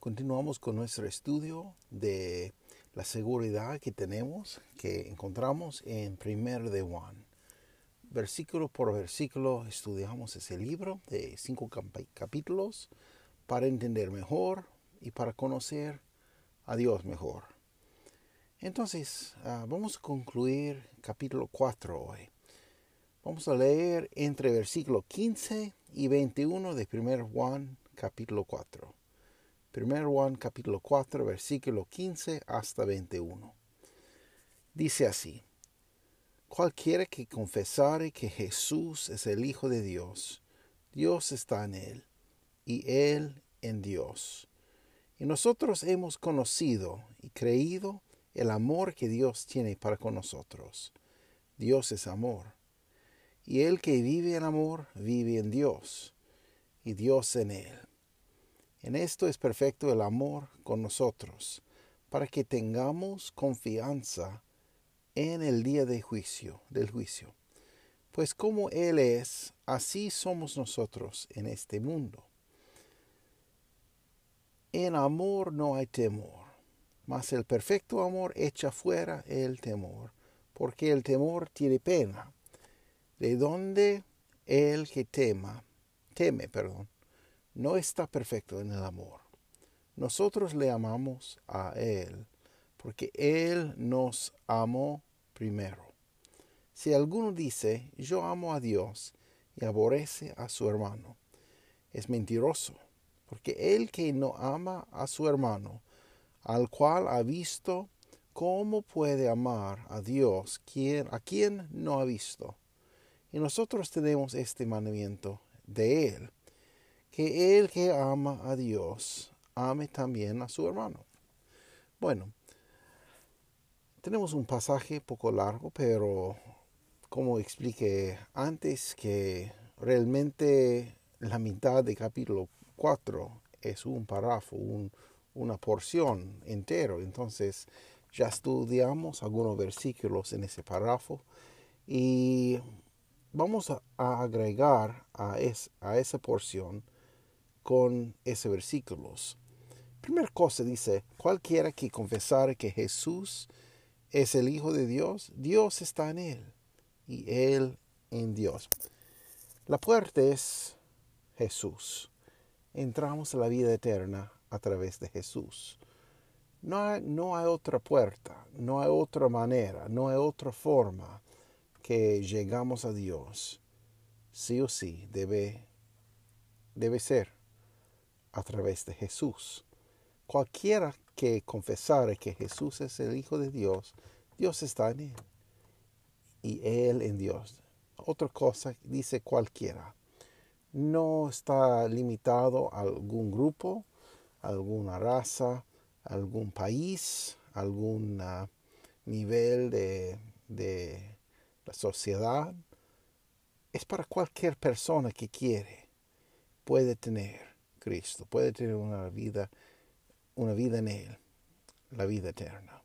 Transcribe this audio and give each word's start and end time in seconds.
Continuamos 0.00 0.58
con 0.58 0.76
nuestro 0.76 1.06
estudio 1.06 1.74
de 1.90 2.54
la 2.94 3.04
seguridad 3.04 3.78
que 3.78 3.92
tenemos, 3.92 4.58
que 4.78 5.10
encontramos 5.10 5.82
en 5.84 6.16
primer 6.16 6.70
de 6.70 6.80
Juan. 6.80 7.26
Versículo 8.04 8.68
por 8.68 8.94
versículo 8.94 9.66
estudiamos 9.66 10.34
ese 10.36 10.56
libro 10.56 11.02
de 11.08 11.36
cinco 11.36 11.68
capítulos 12.14 12.88
para 13.46 13.66
entender 13.66 14.10
mejor 14.10 14.64
y 15.02 15.10
para 15.10 15.34
conocer 15.34 16.00
a 16.64 16.76
Dios 16.76 17.04
mejor. 17.04 17.42
Entonces, 18.60 19.34
ah, 19.44 19.66
vamos 19.68 19.98
a 19.98 20.00
concluir 20.00 20.82
capítulo 21.02 21.46
4 21.52 22.00
hoy. 22.00 22.30
Vamos 23.22 23.46
a 23.48 23.54
leer 23.54 24.08
entre 24.14 24.50
versículo 24.50 25.04
15 25.06 25.74
y 25.92 26.08
21 26.08 26.74
de 26.74 26.88
1 26.90 27.28
Juan 27.28 27.76
capítulo 27.96 28.44
4. 28.44 28.99
1 29.72 30.10
Juan 30.10 30.34
capítulo 30.34 30.80
4 30.80 31.24
versículo 31.24 31.86
15 31.88 32.40
hasta 32.48 32.84
21. 32.84 33.54
Dice 34.74 35.06
así, 35.06 35.44
Cualquiera 36.48 37.06
que 37.06 37.28
confesare 37.28 38.10
que 38.10 38.28
Jesús 38.28 39.08
es 39.10 39.28
el 39.28 39.44
Hijo 39.44 39.68
de 39.68 39.80
Dios, 39.80 40.42
Dios 40.92 41.30
está 41.30 41.64
en 41.64 41.76
él, 41.76 42.04
y 42.64 42.82
él 42.90 43.44
en 43.62 43.80
Dios. 43.80 44.48
Y 45.20 45.24
nosotros 45.24 45.84
hemos 45.84 46.18
conocido 46.18 47.04
y 47.22 47.28
creído 47.30 48.02
el 48.34 48.50
amor 48.50 48.92
que 48.92 49.06
Dios 49.06 49.46
tiene 49.46 49.76
para 49.76 49.96
con 49.96 50.16
nosotros. 50.16 50.92
Dios 51.58 51.92
es 51.92 52.08
amor. 52.08 52.54
Y 53.46 53.60
el 53.60 53.80
que 53.80 54.02
vive 54.02 54.34
en 54.34 54.42
amor 54.42 54.88
vive 54.96 55.38
en 55.38 55.52
Dios, 55.52 56.12
y 56.84 56.94
Dios 56.94 57.36
en 57.36 57.52
él. 57.52 57.89
En 58.82 58.96
esto 58.96 59.28
es 59.28 59.36
perfecto 59.36 59.92
el 59.92 60.00
amor 60.00 60.48
con 60.62 60.80
nosotros, 60.80 61.62
para 62.08 62.26
que 62.26 62.44
tengamos 62.44 63.30
confianza 63.30 64.42
en 65.14 65.42
el 65.42 65.62
día 65.62 65.84
de 65.84 66.00
juicio, 66.00 66.62
del 66.70 66.90
juicio. 66.90 67.34
Pues 68.10 68.34
como 68.34 68.70
Él 68.70 68.98
es, 68.98 69.52
así 69.66 70.10
somos 70.10 70.56
nosotros 70.56 71.28
en 71.30 71.46
este 71.46 71.78
mundo. 71.78 72.24
En 74.72 74.94
amor 74.94 75.52
no 75.52 75.74
hay 75.74 75.86
temor, 75.86 76.46
mas 77.06 77.32
el 77.32 77.44
perfecto 77.44 78.02
amor 78.02 78.32
echa 78.34 78.72
fuera 78.72 79.24
el 79.26 79.60
temor, 79.60 80.12
porque 80.54 80.90
el 80.90 81.02
temor 81.02 81.50
tiene 81.50 81.80
pena, 81.80 82.32
de 83.18 83.36
donde 83.36 84.04
el 84.46 84.88
que 84.88 85.04
tema, 85.04 85.62
teme, 86.14 86.48
perdón, 86.48 86.88
no 87.54 87.76
está 87.76 88.06
perfecto 88.06 88.60
en 88.60 88.72
el 88.72 88.84
amor. 88.84 89.20
Nosotros 89.96 90.54
le 90.54 90.70
amamos 90.70 91.38
a 91.46 91.72
Él 91.76 92.26
porque 92.76 93.10
Él 93.14 93.74
nos 93.76 94.32
amó 94.46 95.02
primero. 95.34 95.84
Si 96.72 96.94
alguno 96.94 97.32
dice, 97.32 97.90
yo 97.98 98.24
amo 98.24 98.54
a 98.54 98.60
Dios 98.60 99.12
y 99.60 99.66
aborrece 99.66 100.32
a 100.36 100.48
su 100.48 100.68
hermano, 100.70 101.16
es 101.92 102.08
mentiroso, 102.08 102.74
porque 103.28 103.74
el 103.74 103.90
que 103.90 104.12
no 104.14 104.34
ama 104.36 104.86
a 104.90 105.06
su 105.06 105.28
hermano, 105.28 105.82
al 106.42 106.70
cual 106.70 107.06
ha 107.08 107.22
visto, 107.22 107.90
¿cómo 108.32 108.80
puede 108.80 109.28
amar 109.28 109.84
a 109.90 110.00
Dios 110.00 110.62
a 111.10 111.20
quien 111.20 111.68
no 111.70 112.00
ha 112.00 112.04
visto? 112.04 112.56
Y 113.32 113.38
nosotros 113.38 113.90
tenemos 113.90 114.32
este 114.32 114.64
mandamiento 114.64 115.40
de 115.66 116.08
Él 116.08 116.30
que 117.10 117.58
el 117.58 117.70
que 117.70 117.92
ama 117.92 118.40
a 118.44 118.56
Dios 118.56 119.32
ame 119.54 119.88
también 119.88 120.42
a 120.42 120.48
su 120.48 120.66
hermano. 120.66 121.04
Bueno, 121.98 122.32
tenemos 124.00 124.32
un 124.32 124.46
pasaje 124.46 125.00
poco 125.00 125.30
largo, 125.30 125.70
pero 125.70 126.36
como 127.08 127.38
expliqué 127.38 128.18
antes, 128.32 128.94
que 128.94 129.52
realmente 129.78 130.96
la 131.18 131.38
mitad 131.38 131.84
del 131.84 131.96
capítulo 131.96 132.48
4 132.76 133.42
es 133.60 133.84
un 133.84 134.06
párrafo, 134.06 134.56
una 135.34 135.56
porción 135.58 136.40
entero. 136.46 137.00
Entonces 137.00 137.66
ya 138.12 138.28
estudiamos 138.28 139.22
algunos 139.22 139.56
versículos 139.56 140.32
en 140.32 140.44
ese 140.44 140.62
párrafo 140.62 141.20
y 141.86 142.60
vamos 143.32 143.70
a, 143.70 143.82
agregar 143.98 145.04
a 145.12 145.38
esa 145.40 146.18
porción 146.18 146.84
con 147.62 148.14
ese 148.24 148.48
versículos. 148.48 149.36
Primera 150.00 150.28
cosa 150.32 150.64
dice, 150.64 151.04
cualquiera 151.16 151.72
que 151.72 151.90
confesare 151.90 152.56
que 152.56 152.70
Jesús 152.70 153.48
es 154.10 154.34
el 154.34 154.48
Hijo 154.48 154.72
de 154.72 154.86
Dios, 154.86 155.30
Dios 155.36 155.82
está 155.82 156.10
en 156.10 156.18
él 156.18 156.52
y 157.06 157.30
él 157.30 157.78
en 158.10 158.34
Dios. 158.34 158.68
La 159.66 159.78
puerta 159.78 160.20
es 160.22 160.76
Jesús. 161.36 162.10
Entramos 162.72 163.34
a 163.34 163.38
la 163.38 163.48
vida 163.48 163.72
eterna 163.72 164.32
a 164.48 164.58
través 164.58 165.00
de 165.00 165.08
Jesús. 165.08 165.78
No 166.62 166.82
hay, 166.82 167.00
no 167.02 167.36
hay 167.36 167.46
otra 167.46 167.78
puerta, 167.78 168.46
no 168.54 168.80
hay 168.80 168.88
otra 168.90 169.28
manera, 169.28 169.88
no 169.88 170.08
hay 170.08 170.16
otra 170.16 170.52
forma 170.52 171.22
que 171.82 172.22
llegamos 172.22 172.84
a 172.84 172.92
Dios. 172.92 173.60
Sí 174.32 174.60
o 174.60 174.68
sí 174.68 175.08
debe, 175.12 175.66
debe 176.74 177.00
ser 177.00 177.39
a 178.32 178.42
través 178.42 178.84
de 178.86 178.94
Jesús. 178.94 179.64
Cualquiera 180.26 180.94
que 181.14 181.42
confesare 181.42 182.16
que 182.16 182.34
Jesús 182.34 182.80
es 182.80 183.00
el 183.00 183.16
Hijo 183.16 183.38
de 183.38 183.50
Dios, 183.50 183.94
Dios 184.38 184.62
está 184.62 184.90
en 184.90 185.00
él 185.00 185.14
y 186.42 186.60
él 186.66 187.02
en 187.02 187.18
Dios. 187.18 187.60
Otra 187.96 188.28
cosa 188.28 188.74
dice 188.84 189.20
cualquiera. 189.20 189.94
No 190.72 191.28
está 191.28 191.86
limitado 191.88 192.72
a 192.72 192.80
algún 192.80 193.30
grupo, 193.30 193.84
alguna 194.40 194.98
raza, 194.98 195.64
algún 196.04 196.52
país, 196.52 197.36
algún 197.52 198.22
nivel 199.04 199.70
de, 199.70 200.18
de 200.48 201.18
la 201.66 201.74
sociedad. 201.74 202.54
Es 203.72 203.84
para 203.84 204.04
cualquier 204.04 204.56
persona 204.56 205.12
que 205.12 205.28
quiere, 205.28 205.88
puede 206.64 206.96
tener 206.96 207.49
Cristo, 207.80 208.24
puede 208.26 208.52
tener 208.52 208.76
una 208.76 209.08
vida, 209.08 209.50
una 210.36 210.52
vida 210.52 210.78
en 210.78 210.88
Él, 210.88 211.18
la 211.90 212.06
vida 212.06 212.28
eterna. 212.28 212.80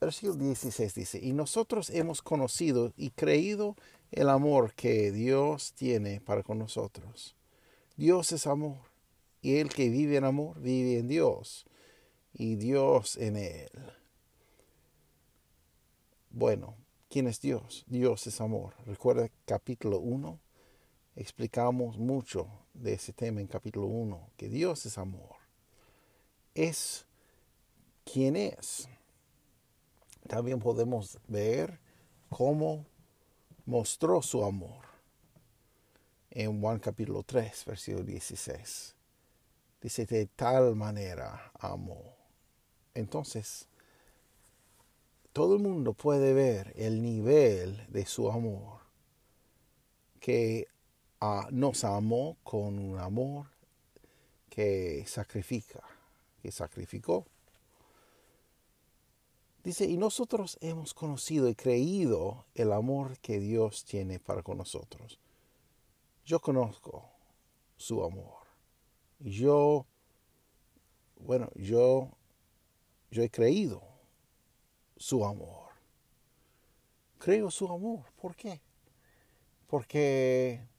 Versículo 0.00 0.34
16 0.34 0.94
dice, 0.94 1.20
y 1.22 1.32
nosotros 1.32 1.88
hemos 1.90 2.22
conocido 2.22 2.92
y 2.96 3.10
creído 3.10 3.76
el 4.10 4.28
amor 4.28 4.74
que 4.74 5.12
Dios 5.12 5.74
tiene 5.74 6.20
para 6.20 6.42
con 6.42 6.58
nosotros. 6.58 7.36
Dios 7.96 8.32
es 8.32 8.48
amor, 8.48 8.80
y 9.42 9.58
el 9.58 9.68
que 9.68 9.90
vive 9.90 10.16
en 10.16 10.24
amor 10.24 10.60
vive 10.60 10.98
en 10.98 11.06
Dios, 11.06 11.66
y 12.34 12.56
Dios 12.56 13.16
en 13.16 13.36
él. 13.36 13.70
Bueno, 16.30 16.74
¿quién 17.08 17.28
es 17.28 17.40
Dios? 17.40 17.84
Dios 17.86 18.26
es 18.26 18.40
amor. 18.40 18.74
Recuerda 18.86 19.30
capítulo 19.44 20.00
1, 20.00 20.40
explicamos 21.16 21.98
mucho 21.98 22.48
de 22.74 22.94
ese 22.94 23.12
tema 23.12 23.40
en 23.40 23.46
capítulo 23.46 23.86
1, 23.86 24.30
que 24.36 24.48
Dios 24.48 24.86
es 24.86 24.98
amor. 24.98 25.36
Es 26.54 27.06
quien 28.04 28.36
es. 28.36 28.88
También 30.28 30.58
podemos 30.58 31.18
ver 31.28 31.78
cómo 32.30 32.86
mostró 33.66 34.22
su 34.22 34.44
amor 34.44 34.84
en 36.30 36.60
Juan 36.60 36.78
capítulo 36.78 37.22
3, 37.22 37.64
versículo 37.66 38.04
16. 38.04 38.94
Dice, 39.80 40.06
de 40.06 40.26
tal 40.26 40.76
manera 40.76 41.50
amó. 41.58 42.02
Entonces, 42.94 43.68
todo 45.32 45.56
el 45.56 45.62
mundo 45.62 45.92
puede 45.92 46.32
ver 46.32 46.72
el 46.76 47.02
nivel 47.02 47.84
de 47.88 48.06
su 48.06 48.30
amor 48.30 48.80
que 50.20 50.68
nos 51.50 51.84
amó 51.84 52.36
con 52.42 52.78
un 52.78 52.98
amor 52.98 53.46
que 54.48 55.04
sacrifica, 55.06 55.82
que 56.42 56.50
sacrificó. 56.50 57.26
Dice, 59.62 59.84
y 59.84 59.96
nosotros 59.96 60.58
hemos 60.60 60.92
conocido 60.92 61.48
y 61.48 61.54
creído 61.54 62.44
el 62.54 62.72
amor 62.72 63.18
que 63.18 63.38
Dios 63.38 63.84
tiene 63.84 64.18
para 64.18 64.42
con 64.42 64.58
nosotros. 64.58 65.20
Yo 66.24 66.40
conozco 66.40 67.08
su 67.76 68.02
amor. 68.02 68.42
Yo, 69.20 69.86
bueno, 71.20 71.48
yo, 71.54 72.10
yo 73.12 73.22
he 73.22 73.30
creído 73.30 73.80
su 74.96 75.24
amor. 75.24 75.70
Creo 77.18 77.48
su 77.52 77.68
amor. 77.68 78.04
¿Por 78.20 78.34
qué? 78.34 78.60
Porque 79.68 80.71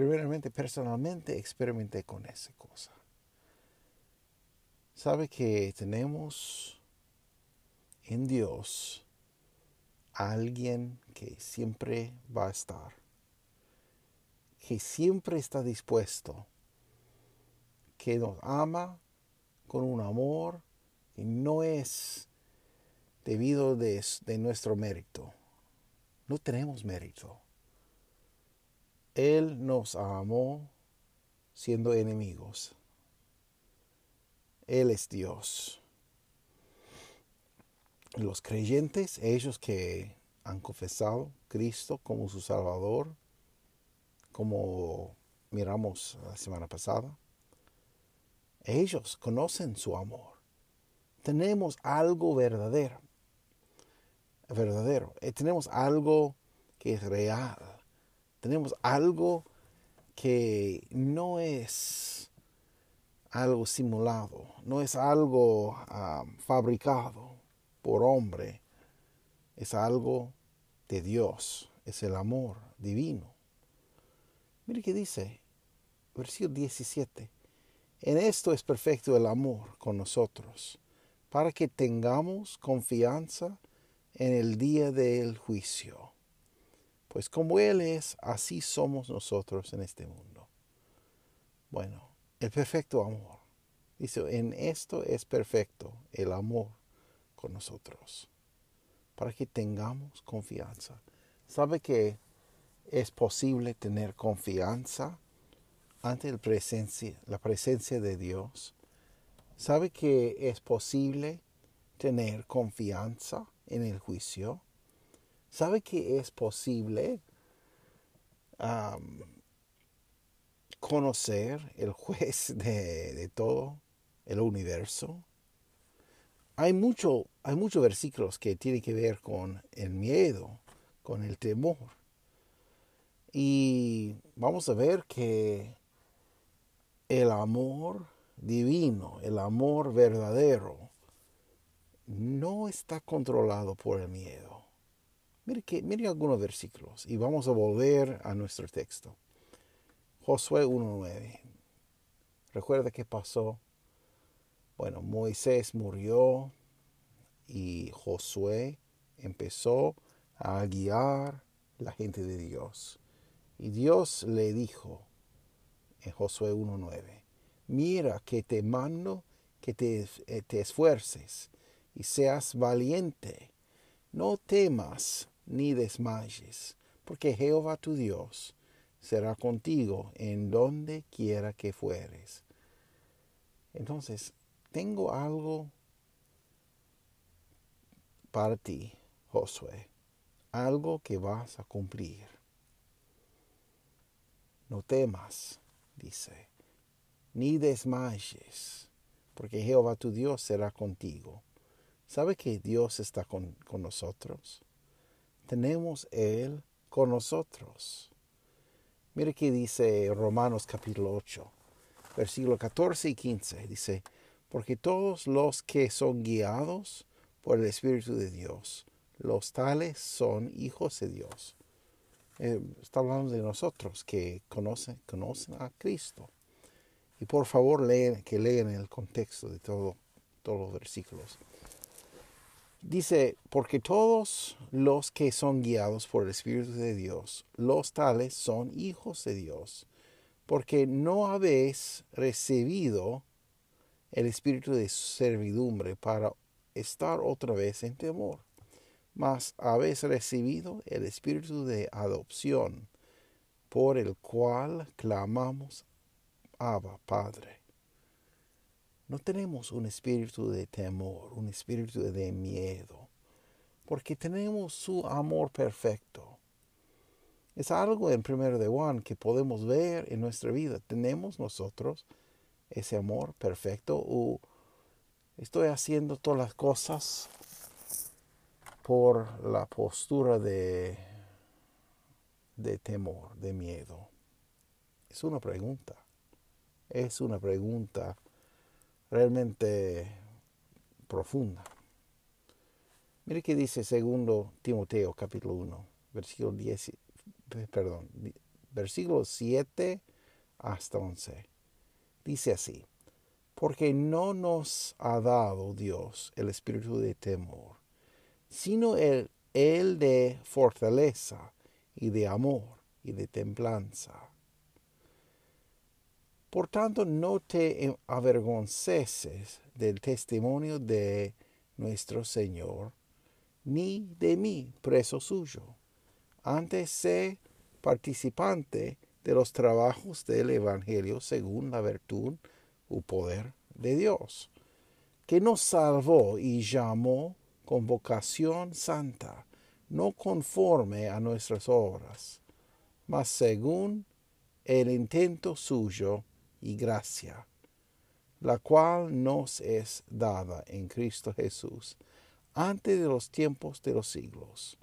primeramente, 0.00 0.50
personalmente 0.50 1.36
experimenté 1.36 2.04
con 2.04 2.24
esa 2.24 2.52
cosa. 2.56 2.90
Sabe 4.94 5.28
que 5.28 5.74
tenemos 5.76 6.80
en 8.04 8.26
Dios 8.26 9.04
alguien 10.14 10.98
que 11.12 11.36
siempre 11.38 12.14
va 12.34 12.48
a 12.48 12.50
estar, 12.50 12.94
que 14.58 14.78
siempre 14.78 15.38
está 15.38 15.62
dispuesto, 15.62 16.46
que 17.98 18.18
nos 18.18 18.38
ama 18.40 18.98
con 19.66 19.84
un 19.84 20.00
amor 20.00 20.62
que 21.14 21.24
no 21.24 21.62
es 21.62 22.26
debido 23.26 23.76
de, 23.76 24.02
de 24.24 24.38
nuestro 24.38 24.76
mérito. 24.76 25.30
No 26.26 26.38
tenemos 26.38 26.86
mérito. 26.86 27.38
Él 29.14 29.66
nos 29.66 29.96
amó 29.96 30.68
siendo 31.54 31.94
enemigos. 31.94 32.74
Él 34.66 34.90
es 34.90 35.08
Dios 35.08 35.80
los 38.16 38.42
creyentes, 38.42 39.18
ellos 39.18 39.58
que 39.58 40.16
han 40.44 40.60
confesado 40.60 41.30
Cristo 41.48 41.98
como 41.98 42.28
su 42.28 42.40
Salvador, 42.40 43.14
como 44.32 45.14
miramos 45.50 46.18
la 46.24 46.36
semana 46.36 46.66
pasada, 46.66 47.16
ellos 48.64 49.16
conocen 49.16 49.76
su 49.76 49.96
amor. 49.96 50.34
Tenemos 51.22 51.78
algo 51.82 52.34
verdadero, 52.34 53.00
verdadero. 54.48 55.14
Eh, 55.20 55.32
tenemos 55.32 55.68
algo 55.68 56.34
que 56.78 56.94
es 56.94 57.02
real. 57.02 57.69
Tenemos 58.40 58.74
algo 58.82 59.44
que 60.14 60.86
no 60.90 61.40
es 61.40 62.30
algo 63.30 63.64
simulado, 63.66 64.46
no 64.64 64.80
es 64.80 64.96
algo 64.96 65.76
ah, 65.88 66.24
fabricado 66.38 67.36
por 67.82 68.02
hombre 68.02 68.60
es 69.60 69.74
algo 69.74 70.32
de 70.88 71.02
Dios, 71.02 71.70
es 71.84 72.02
el 72.02 72.16
amor 72.16 72.56
divino. 72.78 73.34
Mire 74.66 74.80
que 74.80 74.94
dice, 74.94 75.40
versículo 76.14 76.54
17, 76.54 77.30
en 78.02 78.16
esto 78.16 78.54
es 78.54 78.62
perfecto 78.62 79.14
el 79.18 79.26
amor 79.26 79.76
con 79.76 79.98
nosotros, 79.98 80.78
para 81.28 81.52
que 81.52 81.68
tengamos 81.68 82.56
confianza 82.56 83.58
en 84.14 84.32
el 84.32 84.56
día 84.56 84.92
del 84.92 85.36
juicio. 85.36 86.12
Pues 87.10 87.28
como 87.28 87.58
Él 87.58 87.80
es, 87.80 88.16
así 88.22 88.60
somos 88.60 89.10
nosotros 89.10 89.72
en 89.72 89.82
este 89.82 90.06
mundo. 90.06 90.46
Bueno, 91.68 92.00
el 92.38 92.52
perfecto 92.52 93.02
amor. 93.02 93.40
Dice, 93.98 94.38
en 94.38 94.52
esto 94.52 95.02
es 95.02 95.24
perfecto 95.24 95.92
el 96.12 96.32
amor 96.32 96.68
con 97.34 97.52
nosotros, 97.52 98.28
para 99.16 99.32
que 99.32 99.44
tengamos 99.44 100.22
confianza. 100.22 101.02
¿Sabe 101.48 101.80
que 101.80 102.20
es 102.92 103.10
posible 103.10 103.74
tener 103.74 104.14
confianza 104.14 105.18
ante 106.02 106.30
la 106.30 106.38
presencia, 106.38 107.20
la 107.26 107.38
presencia 107.38 108.00
de 108.00 108.16
Dios? 108.16 108.72
¿Sabe 109.56 109.90
que 109.90 110.48
es 110.48 110.60
posible 110.60 111.40
tener 111.98 112.46
confianza 112.46 113.48
en 113.66 113.82
el 113.82 113.98
juicio? 113.98 114.60
¿Sabe 115.50 115.80
que 115.80 116.18
es 116.18 116.30
posible 116.30 117.20
conocer 120.78 121.72
el 121.76 121.92
juez 121.92 122.52
de, 122.56 123.14
de 123.14 123.28
todo 123.28 123.78
el 124.26 124.40
universo? 124.40 125.22
hay 126.60 126.74
mucho, 126.74 127.24
hay 127.42 127.56
muchos 127.56 127.82
versículos 127.82 128.38
que 128.38 128.54
tienen 128.54 128.82
que 128.82 128.92
ver 128.92 129.18
con 129.20 129.62
el 129.72 129.88
miedo, 129.88 130.60
con 131.02 131.22
el 131.22 131.38
temor. 131.38 131.78
Y 133.32 134.16
vamos 134.36 134.68
a 134.68 134.74
ver 134.74 135.04
que 135.04 135.74
el 137.08 137.30
amor 137.30 138.04
divino, 138.36 139.20
el 139.22 139.38
amor 139.38 139.94
verdadero, 139.94 140.76
no 142.06 142.68
está 142.68 143.00
controlado 143.00 143.74
por 143.74 143.98
el 143.98 144.08
miedo. 144.08 144.59
Mire, 145.82 146.08
algunos 146.08 146.40
versículos 146.40 147.06
y 147.06 147.16
vamos 147.16 147.48
a 147.48 147.52
volver 147.52 148.20
a 148.24 148.34
nuestro 148.34 148.68
texto. 148.68 149.14
Josué 150.22 150.64
1.9. 150.64 151.40
Recuerda 152.52 152.90
qué 152.90 153.04
pasó 153.04 153.58
bueno, 154.80 155.02
Moisés 155.02 155.74
murió 155.74 156.50
y 157.46 157.90
Josué 157.92 158.78
empezó 159.18 159.94
a 160.38 160.64
guiar 160.64 161.44
la 161.78 161.92
gente 161.92 162.22
de 162.22 162.38
Dios. 162.38 162.98
Y 163.58 163.68
Dios 163.68 164.22
le 164.22 164.54
dijo 164.54 165.02
en 166.00 166.12
Josué 166.12 166.54
1.9, 166.54 167.02
mira 167.68 168.22
que 168.24 168.42
te 168.42 168.62
mando 168.62 169.22
que 169.60 169.76
eh, 169.78 170.42
te 170.46 170.60
esfuerces 170.60 171.50
y 171.94 172.04
seas 172.04 172.54
valiente. 172.54 173.50
No 174.12 174.38
temas 174.38 175.28
ni 175.46 175.74
desmayes, 175.74 176.76
porque 177.04 177.34
Jehová 177.34 177.76
tu 177.76 177.94
Dios 177.94 178.54
será 179.00 179.34
contigo 179.34 180.12
en 180.14 180.50
donde 180.50 181.04
quiera 181.10 181.52
que 181.52 181.72
fueres. 181.72 182.44
Entonces, 183.72 184.32
tengo 184.72 185.12
algo 185.12 185.70
para 188.30 188.56
ti, 188.56 188.92
Josué, 189.30 189.88
algo 190.52 191.00
que 191.00 191.18
vas 191.18 191.58
a 191.58 191.64
cumplir. 191.64 192.26
No 194.68 194.82
temas, 194.82 195.58
dice, 195.96 196.48
ni 197.34 197.58
desmayes, 197.58 198.88
porque 199.34 199.62
Jehová 199.62 199.96
tu 199.96 200.12
Dios 200.12 200.42
será 200.42 200.70
contigo. 200.70 201.42
¿Sabe 202.06 202.36
que 202.36 202.58
Dios 202.58 203.00
está 203.00 203.24
con, 203.24 203.52
con 203.66 203.82
nosotros? 203.82 204.62
Tenemos 205.50 206.06
Él 206.12 206.62
con 206.88 207.10
nosotros. 207.10 208.08
Mire 209.14 209.34
que 209.34 209.50
dice 209.50 210.08
Romanos 210.14 210.64
capítulo 210.64 211.12
8, 211.12 211.44
versículo 212.16 212.56
14 212.56 213.08
y 213.08 213.14
15. 213.16 213.66
Dice, 213.66 214.04
porque 214.48 214.76
todos 214.76 215.26
los 215.26 215.64
que 215.64 215.90
son 215.90 216.22
guiados 216.22 217.04
por 217.42 217.58
el 217.58 217.64
Espíritu 217.64 218.14
de 218.14 218.30
Dios, 218.30 218.86
los 219.18 219.50
tales 219.50 219.98
son 219.98 220.52
hijos 220.54 221.00
de 221.00 221.08
Dios. 221.08 221.56
Eh, 222.38 222.60
está 222.80 223.00
hablando 223.00 223.32
de 223.32 223.42
nosotros 223.42 224.04
que 224.04 224.42
conocen, 224.48 225.00
conocen 225.04 225.56
a 225.58 225.72
Cristo. 225.78 226.30
Y 227.18 227.26
por 227.26 227.44
favor 227.44 227.82
leen, 227.82 228.22
que 228.22 228.38
lean 228.38 228.68
el 228.72 228.88
contexto 228.88 229.48
de 229.48 229.58
todo, 229.58 229.96
todos 230.44 230.60
los 230.60 230.72
versículos. 230.72 231.40
Dice, 232.82 233.36
porque 233.50 233.78
todos 233.78 234.56
los 234.70 235.10
que 235.10 235.32
son 235.32 235.62
guiados 235.62 236.06
por 236.06 236.22
el 236.22 236.30
Espíritu 236.30 236.72
de 236.72 236.94
Dios, 236.94 237.44
los 237.56 237.92
tales 237.92 238.32
son 238.32 238.72
hijos 238.74 239.22
de 239.24 239.34
Dios, 239.34 239.86
porque 240.46 240.86
no 240.86 241.26
habéis 241.26 242.04
recibido 242.12 243.22
el 244.12 244.26
espíritu 244.26 244.72
de 244.72 244.88
servidumbre 244.88 245.94
para 245.94 246.32
estar 246.74 247.20
otra 247.20 247.54
vez 247.54 247.82
en 247.82 247.96
temor, 247.96 248.40
mas 249.14 249.54
habéis 249.58 250.02
recibido 250.02 250.82
el 250.86 251.04
espíritu 251.04 251.66
de 251.66 251.88
adopción, 251.92 252.88
por 253.68 253.98
el 253.98 254.16
cual 254.16 254.88
clamamos 254.96 255.84
Abba, 256.58 256.98
Padre. 257.06 257.59
No 259.10 259.18
tenemos 259.18 259.72
un 259.72 259.86
espíritu 259.86 260.52
de 260.52 260.68
temor, 260.68 261.32
un 261.32 261.48
espíritu 261.48 262.00
de 262.00 262.30
miedo, 262.30 263.08
porque 263.84 264.14
tenemos 264.14 264.72
su 264.72 265.04
amor 265.04 265.50
perfecto. 265.50 266.38
Es 267.56 267.72
algo 267.72 268.12
en 268.12 268.22
primero 268.22 268.56
de 268.56 268.68
Juan 268.68 269.02
que 269.02 269.16
podemos 269.16 269.66
ver 269.66 270.06
en 270.12 270.20
nuestra 270.20 270.52
vida. 270.52 270.78
Tenemos 270.78 271.40
nosotros 271.40 272.06
ese 272.70 272.96
amor 272.96 273.34
perfecto 273.34 274.00
o 274.00 274.38
estoy 275.38 275.66
haciendo 275.66 276.16
todas 276.16 276.38
las 276.38 276.54
cosas 276.54 277.28
por 278.84 279.44
la 279.44 279.66
postura 279.66 280.38
de, 280.38 280.96
de 282.54 282.78
temor, 282.78 283.34
de 283.40 283.54
miedo? 283.54 284.06
Es 285.08 285.24
una 285.24 285.40
pregunta. 285.40 285.96
Es 286.88 287.20
una 287.20 287.40
pregunta 287.40 288.16
realmente 289.10 290.06
profunda. 291.08 291.64
Mire 293.24 293.42
que 293.42 293.54
dice 293.54 293.84
segundo 293.84 294.52
Timoteo 294.62 295.12
capítulo 295.12 295.54
1, 295.54 295.86
versículo 296.12 296.52
10, 296.52 296.92
perdón, 297.70 298.08
versículo 298.72 299.24
7 299.24 300.00
hasta 300.58 300.98
11. 300.98 301.46
Dice 302.24 302.52
así, 302.52 302.84
porque 303.54 303.92
no 303.92 304.34
nos 304.34 304.94
ha 304.98 305.20
dado 305.20 305.74
Dios 305.74 306.32
el 306.36 306.48
espíritu 306.48 306.98
de 306.98 307.14
temor, 307.14 307.76
sino 308.48 308.96
el, 308.96 309.30
el 309.54 309.98
de 309.98 310.38
fortaleza 310.44 311.52
y 311.94 312.10
de 312.10 312.26
amor 312.26 312.62
y 313.02 313.12
de 313.12 313.26
templanza. 313.26 314.29
Por 316.50 316.66
tanto, 316.66 317.04
no 317.04 317.38
te 317.38 317.96
avergonces 318.08 319.60
del 319.76 320.00
testimonio 320.00 320.80
de 320.80 321.32
nuestro 321.76 322.24
Señor, 322.24 322.90
ni 323.64 324.08
de 324.18 324.36
mí, 324.36 324.72
preso 324.82 325.20
suyo. 325.20 325.62
Antes 326.42 326.90
sé 326.90 327.38
participante 327.80 328.98
de 329.22 329.34
los 329.34 329.52
trabajos 329.52 330.26
del 330.26 330.50
Evangelio 330.50 331.20
según 331.20 331.70
la 331.70 331.80
virtud 331.82 332.34
u 332.88 333.02
poder 333.02 333.52
de 333.76 333.94
Dios, 333.94 334.50
que 335.26 335.40
nos 335.40 335.60
salvó 335.60 336.36
y 336.36 336.62
llamó 336.62 337.36
con 337.64 337.86
vocación 337.86 338.74
santa, 338.74 339.46
no 339.88 340.10
conforme 340.10 341.08
a 341.08 341.20
nuestras 341.20 341.68
obras, 341.68 342.40
mas 343.06 343.28
según 343.28 344.04
el 344.64 344.90
intento 344.90 345.54
suyo 345.54 346.24
y 346.60 346.76
gracia, 346.76 347.46
la 348.40 348.58
cual 348.58 349.22
nos 349.22 349.60
es 349.60 350.02
dada 350.08 350.64
en 350.66 350.88
Cristo 350.88 351.32
Jesús 351.34 351.96
antes 352.54 352.98
de 352.98 353.06
los 353.06 353.30
tiempos 353.30 353.80
de 353.82 353.94
los 353.94 354.08
siglos, 354.08 354.76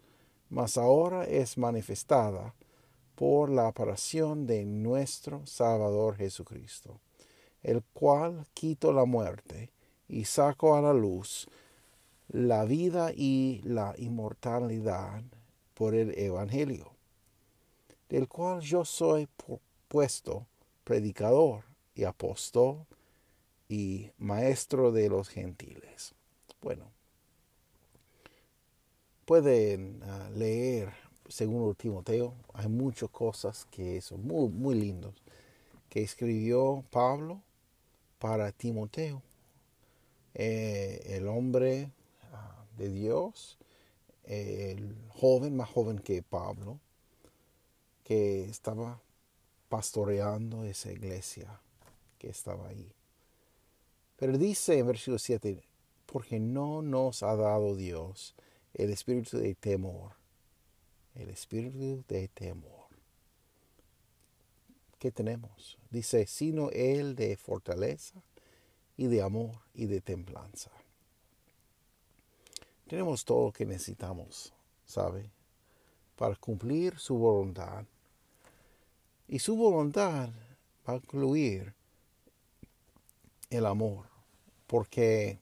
mas 0.50 0.78
ahora 0.78 1.26
es 1.26 1.58
manifestada 1.58 2.56
por 3.16 3.50
la 3.50 3.68
aparición 3.68 4.46
de 4.46 4.64
nuestro 4.66 5.46
Salvador 5.46 6.16
Jesucristo, 6.16 7.00
el 7.64 7.84
cual 7.94 8.46
quitó 8.54 8.94
la 8.94 9.06
muerte 9.06 9.72
y 10.08 10.26
sacó 10.26 10.76
a 10.76 10.82
la 10.82 10.94
luz 10.94 11.48
la 12.30 12.66
vida 12.66 13.12
y 13.14 13.62
la 13.64 13.94
inmortalidad 13.98 15.24
por 15.74 15.96
el 15.96 16.18
Evangelio, 16.18 16.92
del 18.10 18.28
cual 18.28 18.62
yo 18.62 18.86
soy 18.86 19.28
puesto 19.88 20.46
predicador 20.88 21.66
y 21.96 22.06
apóstol 22.06 22.86
y 23.68 24.10
maestro 24.18 24.94
de 24.94 25.10
los 25.10 25.28
gentiles. 25.28 26.16
Bueno, 26.62 26.86
pueden 29.26 30.02
ah, 30.04 30.30
leer 30.34 30.94
según 31.28 31.76
Timoteo, 31.76 32.34
hay 32.54 32.70
muchas 32.70 33.10
cosas 33.10 33.68
que 33.70 34.00
son 34.00 34.26
muy, 34.26 34.48
muy 34.48 34.76
lindos 34.76 35.14
que 35.90 36.04
escribió 36.04 36.86
Pablo 36.90 37.42
para 38.18 38.54
Timoteo, 38.54 39.22
eh, 40.36 41.02
el 41.08 41.28
hombre 41.28 41.92
ah, 42.32 42.64
de 42.78 42.88
Dios, 42.88 43.58
el 44.24 44.96
joven 45.10 45.58
más 45.58 45.70
joven 45.70 46.00
que 46.00 46.24
Pablo, 46.24 46.80
que 48.06 48.46
estaba 48.46 49.02
pastoreando 49.70 50.64
esa 50.64 50.92
iglesia 50.92 51.62
que 52.18 52.30
estaba 52.30 52.68
ahí. 52.68 52.92
Pero 54.18 54.38
dice 54.38 54.80
en 54.80 54.88
versículo 54.88 55.20
7, 55.20 55.64
porque 56.06 56.40
no 56.40 56.82
nos 56.82 57.24
ha 57.24 57.36
dado 57.36 57.76
Dios 57.76 58.34
el 58.74 58.92
espíritu 58.92 59.38
de 59.38 59.56
temor, 59.56 60.14
el 61.16 61.30
espíritu 61.30 62.04
de 62.08 62.28
temor. 62.30 62.88
¿Qué 65.00 65.12
tenemos? 65.12 65.78
Dice, 65.92 66.26
sino 66.26 66.70
el 66.72 67.16
de 67.16 67.38
fortaleza 67.38 68.22
y 68.96 69.08
de 69.08 69.22
amor 69.22 69.60
y 69.76 69.86
de 69.86 70.02
templanza. 70.02 70.72
Tenemos 72.88 73.26
todo 73.26 73.48
lo 73.48 73.52
que 73.52 73.66
necesitamos, 73.66 74.54
¿sabe? 74.86 75.30
Para 76.16 76.36
cumplir 76.36 76.98
su 76.98 77.16
voluntad. 77.18 77.86
Y 79.28 79.40
su 79.40 79.56
voluntad 79.56 80.30
va 80.88 80.94
a 80.94 80.98
incluir 80.98 81.74
el 83.50 83.66
amor. 83.66 84.06
Porque 84.68 85.40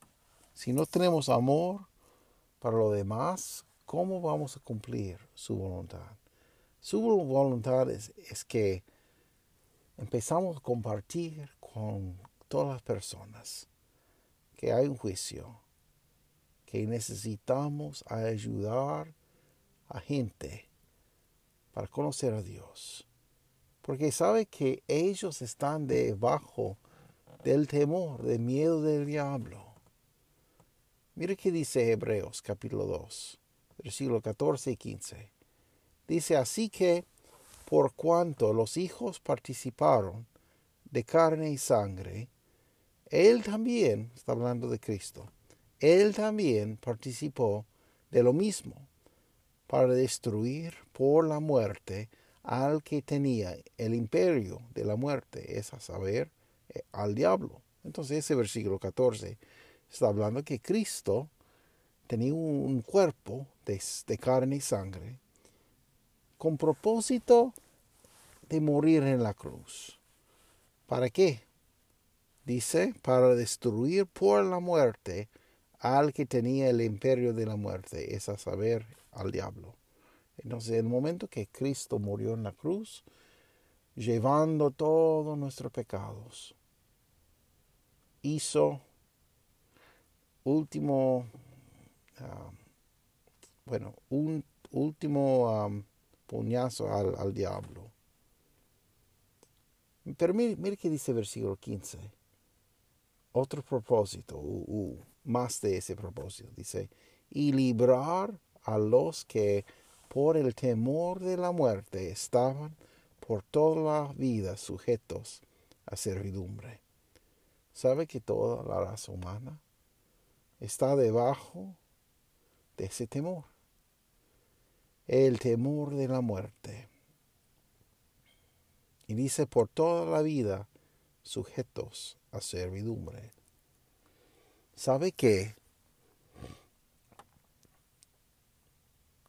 si 0.54 0.74
no 0.74 0.86
tenemos 0.86 1.30
amor 1.30 1.88
para 2.60 2.77
lo 2.77 2.92
demás, 2.92 3.65
¿cómo 3.86 4.22
vamos 4.22 4.58
a 4.58 4.60
cumplir 4.60 5.20
su 5.34 5.56
voluntad? 5.56 6.18
Su 6.80 7.01
voluntad 7.01 7.89
es, 7.89 8.13
que 8.46 8.84
empezamos 9.98 10.58
a 10.58 10.60
compartir 10.60 11.50
con 11.60 12.18
todas 12.48 12.74
las 12.74 12.82
personas 12.82 13.68
que 14.56 14.72
hay 14.72 14.88
un 14.88 14.96
juicio, 14.96 15.60
que 16.65 16.86
necesitamos 16.86 18.04
ayudar 18.08 19.13
a 19.89 20.00
gente 20.00 20.70
para 21.74 21.88
conocer 21.88 22.34
a 22.34 22.42
Dios. 22.42 23.05
Porque 23.86 24.12
sabe 24.12 24.48
que 24.48 24.82
ellos 24.88 25.44
están 25.44 25.86
debajo 25.86 26.75
del 27.44 27.68
temor, 27.68 28.24
del 28.24 28.39
miedo 28.39 28.82
del 28.82 29.06
diablo. 29.06 29.63
Mire 31.13 31.38
qué 31.38 31.51
dice 31.51 31.92
Hebreos 31.92 32.42
capítulo 32.42 32.88
2 32.88 33.39
versículo 33.84 34.22
14 34.22 34.72
y 34.72 34.77
15. 34.77 35.30
Dice 36.08 36.36
así 36.36 36.70
que, 36.70 37.06
por 37.65 37.94
cuanto 37.94 38.54
los 38.54 38.77
hijos 38.77 39.20
participaron 39.20 40.25
de 40.89 41.04
carne 41.04 41.51
y 41.51 41.58
sangre, 41.60 42.30
él 43.12 43.44
también, 43.44 44.12
está 44.15 44.32
hablando 44.32 44.68
de 44.68 44.80
Cristo, 44.80 45.30
él 45.80 46.15
también 46.15 46.77
participó 46.77 47.65
de 48.10 48.24
lo 48.24 48.34
mismo, 48.34 48.88
para 49.68 49.94
destruir 49.94 50.74
por 50.92 51.27
la 51.27 51.39
muerte 51.39 52.10
al 52.46 52.84
que 52.84 53.02
tenía 53.02 53.58
el 53.78 53.96
imperio 53.96 54.62
de 54.74 54.86
la 54.86 54.96
muerte, 54.96 55.58
es 55.58 55.74
a 55.74 55.80
saber, 55.80 56.30
eh, 56.70 56.84
al 56.92 57.16
diablo. 57.16 57.62
Entonces 57.84 58.20
ese 58.20 58.36
versículo 58.36 58.80
14 58.80 59.38
está 59.92 60.08
hablando 60.08 60.44
que 60.44 60.60
Cristo 60.60 61.28
tenía 62.08 62.34
un 62.34 62.82
cuerpo 62.82 63.48
de, 63.66 64.18
carne 64.18 64.58
y 64.58 64.62
sangre 64.62 65.18
con 66.38 66.58
propósito 66.58 67.54
de 68.48 68.62
morir 68.62 69.04
en 69.04 69.24
la 69.24 69.34
cruz. 69.34 70.00
¿Para 70.86 71.10
qué? 71.10 71.42
Dice, 72.46 72.94
para 73.02 73.34
destruir 73.34 74.06
por 74.06 74.44
la 74.44 74.60
muerte 74.60 75.30
al 75.80 76.14
que 76.14 76.25
tenía 76.25 76.70
el 76.70 76.82
imperio 76.82 77.34
de 77.34 77.48
la 77.48 77.56
muerte, 77.56 78.16
es 78.16 78.30
a 78.30 78.38
saber, 78.38 78.86
al 79.12 79.32
diablo. 79.32 79.74
Entonces, 80.46 80.72
en 80.72 80.86
el 80.86 80.92
momento 80.92 81.28
que 81.28 81.48
Cristo 81.48 82.00
murió 82.00 82.36
en 82.36 82.44
la 82.44 82.54
cruz, 82.54 83.04
llevando 83.96 84.72
todos 84.72 85.38
nuestros 85.38 85.74
pecados, 85.74 86.56
hizo 88.22 88.80
último 90.46 91.25
Ah, 92.20 92.50
bueno, 93.66 93.94
un 94.10 94.44
último 94.72 95.84
puñazo 96.28 96.94
al, 96.94 97.34
diablo. 97.34 97.92
Pero 100.18 100.34
mire, 100.34 100.56
mire 100.56 100.78
que 100.78 100.90
dice 100.90 101.14
versículo 101.14 101.58
15. 101.58 102.00
Otro 103.34 103.64
propósito, 103.64 104.42
más 105.24 105.60
de 105.62 105.78
ese 105.78 105.96
propósito. 105.96 106.50
Dice, 106.56 106.90
y 107.30 107.52
librar 107.52 108.40
a 108.64 108.78
los 108.78 109.25
que 109.25 109.66
por 110.08 110.38
el 110.38 110.54
temor 110.56 111.20
de 111.20 111.38
la 111.38 111.52
muerte 111.52 112.10
estaban 112.10 112.76
por 113.26 113.44
toda 113.44 114.06
la 114.08 114.14
vida 114.14 114.58
sujetos 114.58 115.42
a 115.86 115.96
servidumbre. 115.96 116.82
¿Sabe 117.74 118.08
que 118.08 118.20
toda 118.20 118.64
la 118.64 118.86
raza 118.86 119.12
humana 119.12 119.60
está 120.60 120.96
debajo 120.96 121.76
de 122.78 122.86
ese 122.86 123.08
temor. 123.08 123.46
El 125.08 125.40
temor 125.40 125.96
de 125.96 126.08
la 126.08 126.22
muerte. 126.22 126.90
Y 129.08 129.14
dice 129.14 129.46
por 129.46 129.68
toda 129.68 130.06
la 130.06 130.22
vida 130.22 130.68
sujetos 131.22 132.18
a 132.32 132.42
servidumbre. 132.42 133.32
¿Sabe 134.76 135.12
qué? 135.12 135.56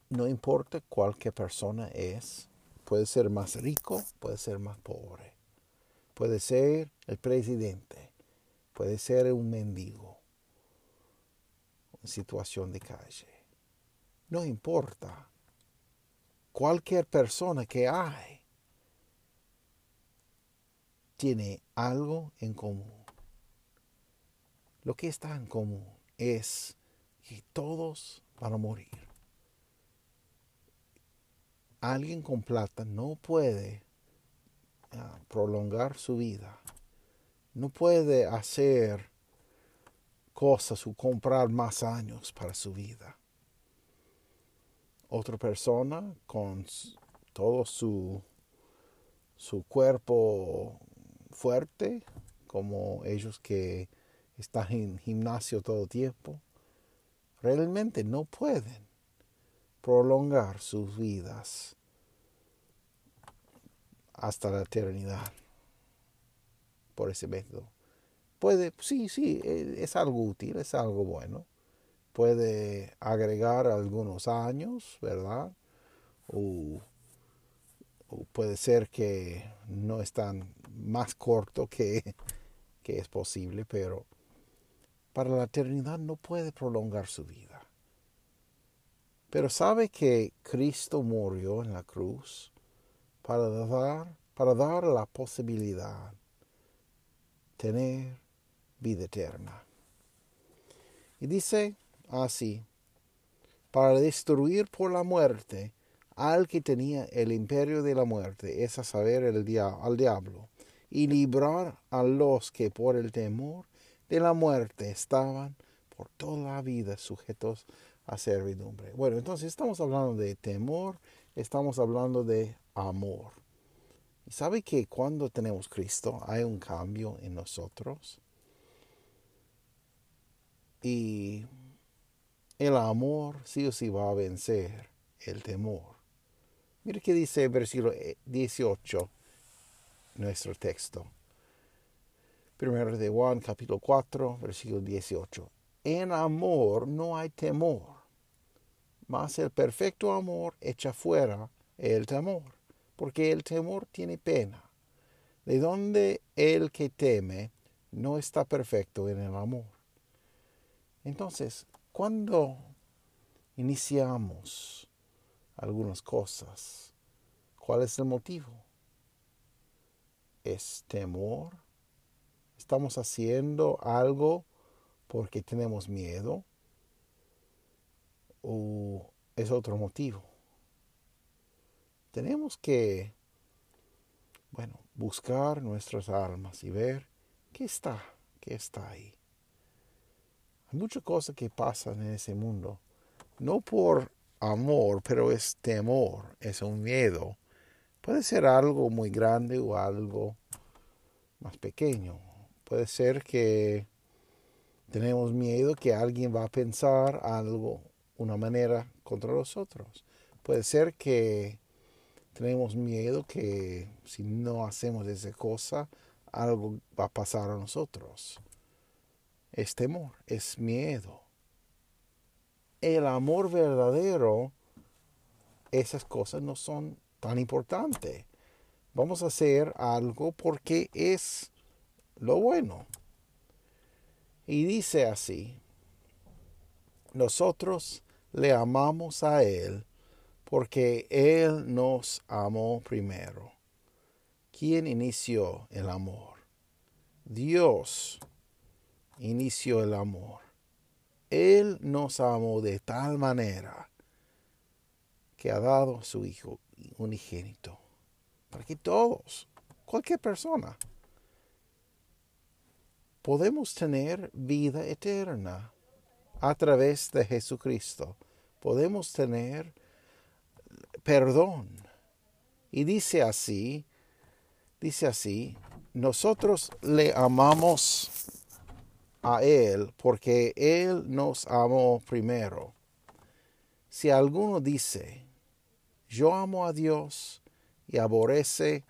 No 0.08 0.26
importa 0.28 0.80
cualquier 0.80 1.34
persona 1.34 1.88
es, 1.88 2.48
puede 2.84 3.06
ser 3.06 3.28
más 3.28 3.56
rico, 3.56 4.04
puede 4.20 4.38
ser 4.38 4.58
más 4.58 4.78
pobre, 4.78 5.32
puede 6.14 6.38
ser 6.38 6.88
el 7.06 7.18
presidente, 7.18 8.12
puede 8.72 8.98
ser 8.98 9.32
un 9.32 9.50
mendigo, 9.50 10.18
en 12.02 12.08
situación 12.08 12.72
de 12.72 12.80
calle. 12.80 13.26
No 14.28 14.44
importa. 14.44 15.28
Cualquier 16.52 17.04
persona 17.06 17.66
que 17.66 17.86
hay 17.86 18.40
tiene 21.16 21.60
algo 21.74 22.32
en 22.38 22.54
común. 22.54 23.04
Lo 24.84 24.94
que 24.94 25.08
está 25.08 25.34
en 25.34 25.46
común 25.46 25.86
es 26.16 26.76
que 27.22 27.42
todos 27.52 28.22
van 28.40 28.54
a 28.54 28.56
morir. 28.56 29.05
Alguien 31.92 32.20
con 32.20 32.42
plata 32.42 32.84
no 32.84 33.14
puede 33.14 33.80
ah, 34.90 35.20
prolongar 35.28 35.96
su 35.96 36.16
vida. 36.16 36.60
No 37.54 37.68
puede 37.68 38.26
hacer 38.26 39.08
cosas 40.32 40.84
o 40.88 40.94
comprar 40.94 41.48
más 41.48 41.84
años 41.84 42.32
para 42.32 42.54
su 42.54 42.72
vida. 42.72 43.16
Otra 45.08 45.36
persona 45.36 46.12
con 46.26 46.66
todo 47.32 47.64
su, 47.64 48.20
su 49.36 49.62
cuerpo 49.62 50.80
fuerte, 51.30 52.02
como 52.48 53.04
ellos 53.04 53.38
que 53.38 53.88
están 54.38 54.72
en 54.72 54.98
gimnasio 54.98 55.62
todo 55.62 55.84
el 55.84 55.88
tiempo, 55.88 56.40
realmente 57.42 58.02
no 58.02 58.24
pueden 58.24 58.85
prolongar 59.86 60.58
sus 60.58 60.98
vidas 60.98 61.76
hasta 64.14 64.50
la 64.50 64.62
eternidad 64.62 65.32
por 66.96 67.08
ese 67.08 67.28
método. 67.28 67.68
Puede, 68.40 68.72
sí, 68.80 69.08
sí, 69.08 69.40
e, 69.44 69.84
es 69.84 69.94
algo 69.94 70.24
útil, 70.24 70.56
es 70.56 70.74
algo 70.74 71.04
bueno. 71.04 71.46
Puede 72.12 72.96
agregar 72.98 73.68
algunos 73.68 74.26
años, 74.26 74.98
¿verdad? 75.00 75.52
O 76.26 76.82
puede 78.32 78.56
ser 78.56 78.88
que 78.88 79.52
no 79.68 80.02
es 80.02 80.12
tan 80.12 80.52
más 80.74 81.14
corto 81.14 81.68
que, 81.68 82.16
que 82.82 82.98
es 82.98 83.06
posible, 83.06 83.64
pero 83.64 84.04
para 85.12 85.30
la 85.30 85.44
eternidad 85.44 86.00
no 86.00 86.16
puede 86.16 86.50
prolongar 86.50 87.06
su 87.06 87.24
vida. 87.24 87.55
Pero 89.36 89.50
sabe 89.50 89.90
que 89.90 90.32
Cristo 90.40 91.02
murió 91.02 91.62
en 91.62 91.74
la 91.74 91.82
cruz 91.82 92.50
para 93.20 93.50
dar, 93.50 94.16
para 94.32 94.54
dar 94.54 94.84
la 94.84 95.04
posibilidad 95.04 96.14
tener 97.58 98.16
vida 98.80 99.04
eterna. 99.04 99.62
Y 101.20 101.26
dice 101.26 101.76
así, 102.08 102.64
para 103.70 104.00
destruir 104.00 104.70
por 104.70 104.90
la 104.90 105.02
muerte 105.02 105.74
al 106.14 106.48
que 106.48 106.62
tenía 106.62 107.04
el 107.04 107.30
imperio 107.30 107.82
de 107.82 107.94
la 107.94 108.06
muerte, 108.06 108.64
es 108.64 108.78
a 108.78 108.84
saber, 108.84 109.22
el 109.22 109.58
al 109.58 109.98
diablo, 109.98 110.48
y 110.88 111.08
librar 111.08 111.78
a 111.90 112.02
los 112.02 112.50
que 112.50 112.70
por 112.70 112.96
el 112.96 113.12
temor 113.12 113.66
de 114.08 114.18
la 114.18 114.32
muerte 114.32 114.88
estaban 114.88 115.56
por 115.94 116.08
toda 116.16 116.54
la 116.54 116.62
vida 116.62 116.96
sujetos 116.96 117.66
a 118.06 118.18
servidumbre. 118.18 118.92
Bueno, 118.92 119.18
entonces 119.18 119.48
estamos 119.48 119.80
hablando 119.80 120.14
de 120.14 120.36
temor, 120.36 120.98
estamos 121.34 121.78
hablando 121.78 122.24
de 122.24 122.56
amor. 122.74 123.32
¿Y 124.26 124.32
sabe 124.32 124.62
que 124.62 124.86
cuando 124.86 125.30
tenemos 125.30 125.68
Cristo 125.68 126.20
hay 126.26 126.44
un 126.44 126.58
cambio 126.58 127.16
en 127.20 127.34
nosotros? 127.34 128.18
Y 130.82 131.46
el 132.58 132.76
amor 132.76 133.36
sí 133.44 133.66
o 133.66 133.72
sí 133.72 133.88
va 133.88 134.10
a 134.10 134.14
vencer 134.14 134.88
el 135.20 135.42
temor. 135.42 135.96
Mire 136.84 137.00
qué 137.00 137.12
dice 137.12 137.44
el 137.44 137.48
versículo 137.48 137.92
18, 138.26 138.98
eh, 139.00 139.08
nuestro 140.14 140.54
texto. 140.54 141.04
Primero 142.56 142.96
de 142.96 143.08
Juan, 143.08 143.40
capítulo 143.40 143.78
4, 143.80 144.38
versículo 144.40 144.80
18. 144.80 145.50
En 145.84 146.12
amor 146.12 146.88
no 146.88 147.16
hay 147.16 147.28
temor, 147.30 147.95
mas 149.08 149.38
el 149.38 149.50
perfecto 149.50 150.12
amor 150.12 150.54
echa 150.60 150.92
fuera 150.92 151.50
el 151.78 152.06
temor, 152.06 152.42
porque 152.96 153.32
el 153.32 153.44
temor 153.44 153.86
tiene 153.86 154.18
pena. 154.18 154.62
De 155.44 155.58
donde 155.60 156.22
el 156.34 156.72
que 156.72 156.88
teme 156.88 157.52
no 157.92 158.18
está 158.18 158.44
perfecto 158.44 159.08
en 159.08 159.20
el 159.20 159.34
amor. 159.36 159.66
Entonces, 161.04 161.66
cuando 161.92 162.58
iniciamos 163.56 164.88
algunas 165.56 166.02
cosas. 166.02 166.92
¿Cuál 167.58 167.82
es 167.82 167.98
el 167.98 168.04
motivo? 168.04 168.52
¿Es 170.44 170.84
temor? 170.86 171.56
¿Estamos 172.56 172.98
haciendo 172.98 173.78
algo 173.82 174.44
porque 175.08 175.42
tenemos 175.42 175.88
miedo? 175.88 176.44
¿O 178.48 179.10
es 179.34 179.50
otro 179.50 179.76
motivo? 179.76 180.22
Tenemos 182.12 182.56
que, 182.56 183.12
bueno, 184.52 184.78
buscar 184.94 185.60
nuestras 185.60 186.08
almas 186.08 186.62
y 186.62 186.70
ver 186.70 187.08
qué 187.52 187.64
está, 187.64 188.00
qué 188.40 188.54
está 188.54 188.88
ahí. 188.88 189.12
Hay 190.72 190.78
muchas 190.78 191.02
cosas 191.02 191.34
que 191.34 191.50
pasan 191.50 192.00
en 192.02 192.14
ese 192.14 192.36
mundo, 192.36 192.78
no 193.40 193.60
por 193.60 194.12
amor, 194.38 195.02
pero 195.02 195.32
es 195.32 195.56
temor, 195.56 196.36
es 196.38 196.62
un 196.62 196.80
miedo. 196.82 197.36
Puede 198.00 198.22
ser 198.22 198.46
algo 198.46 198.90
muy 198.90 199.10
grande 199.10 199.58
o 199.58 199.76
algo 199.76 200.36
más 201.40 201.58
pequeño. 201.58 202.20
Puede 202.62 202.86
ser 202.86 203.24
que 203.24 203.88
tenemos 204.90 205.32
miedo 205.32 205.74
que 205.74 205.92
alguien 205.92 206.34
va 206.34 206.44
a 206.44 206.48
pensar 206.48 207.20
algo, 207.24 207.80
una 208.18 208.36
manera 208.36 208.90
contra 209.02 209.32
nosotros. 209.32 210.04
Puede 210.42 210.62
ser 210.62 210.94
que 210.94 211.58
tenemos 212.32 212.76
miedo 212.76 213.24
que 213.26 213.88
si 214.04 214.22
no 214.22 214.66
hacemos 214.66 215.06
esa 215.06 215.32
cosa, 215.32 215.88
algo 216.32 216.78
va 216.98 217.04
a 217.04 217.08
pasar 217.08 217.50
a 217.50 217.56
nosotros. 217.56 218.40
Es 219.52 219.74
temor, 219.74 220.12
es 220.26 220.58
miedo 220.58 221.26
el 222.80 223.06
amor 223.06 223.50
verdadero, 223.50 224.52
esas 225.72 226.04
cosas 226.04 226.42
no 226.42 226.56
son 226.56 226.98
tan 227.20 227.38
importantes. 227.38 228.24
Vamos 228.94 229.22
a 229.22 229.26
hacer 229.26 229.72
algo 229.76 230.32
porque 230.32 230.88
es 230.94 231.50
lo 232.16 232.36
bueno. 232.36 232.86
Y 234.46 234.64
dice 234.64 235.06
así, 235.06 235.58
nosotros 237.12 238.02
le 238.36 238.52
amamos 238.52 239.22
a 239.22 239.42
Él 239.42 239.86
porque 240.44 241.06
Él 241.08 241.74
nos 241.74 242.22
amó 242.28 242.82
primero. 242.82 243.50
¿Quién 244.52 244.86
inició 244.86 245.66
el 245.70 245.88
amor? 245.88 246.34
Dios 247.24 248.20
inició 249.18 249.82
el 249.82 249.94
amor. 249.94 250.40
Él 251.30 251.78
nos 251.80 252.20
amó 252.20 252.60
de 252.60 252.78
tal 252.78 253.16
manera 253.16 253.88
que 255.38 255.50
ha 255.50 255.58
dado 255.58 255.98
a 255.98 256.04
su 256.04 256.26
Hijo 256.26 256.60
unigénito, 256.98 257.78
para 258.50 258.64
que 258.64 258.76
todos, 258.76 259.48
cualquier 259.86 260.18
persona, 260.18 260.76
podemos 263.22 263.74
tener 263.74 264.30
vida 264.34 264.86
eterna 264.86 265.72
a 266.40 266.54
través 266.54 267.10
de 267.12 267.24
Jesucristo. 267.24 268.16
Podemos 268.66 269.12
tener 269.12 269.72
perdón. 271.04 271.68
Y 272.72 272.82
dice 272.82 273.22
así, 273.22 273.86
dice 274.80 275.06
así, 275.06 275.56
nosotros 275.94 276.72
le 276.82 277.14
amamos 277.14 278.10
a 279.22 279.44
Él 279.44 279.94
porque 279.96 280.52
Él 280.56 281.04
nos 281.06 281.46
amó 281.46 282.02
primero. 282.08 282.74
Si 283.88 284.10
alguno 284.10 284.58
dice, 284.58 285.24
yo 286.08 286.34
amo 286.34 286.66
a 286.66 286.72
Dios 286.72 287.44
y 287.86 287.98
aborrece 287.98 288.84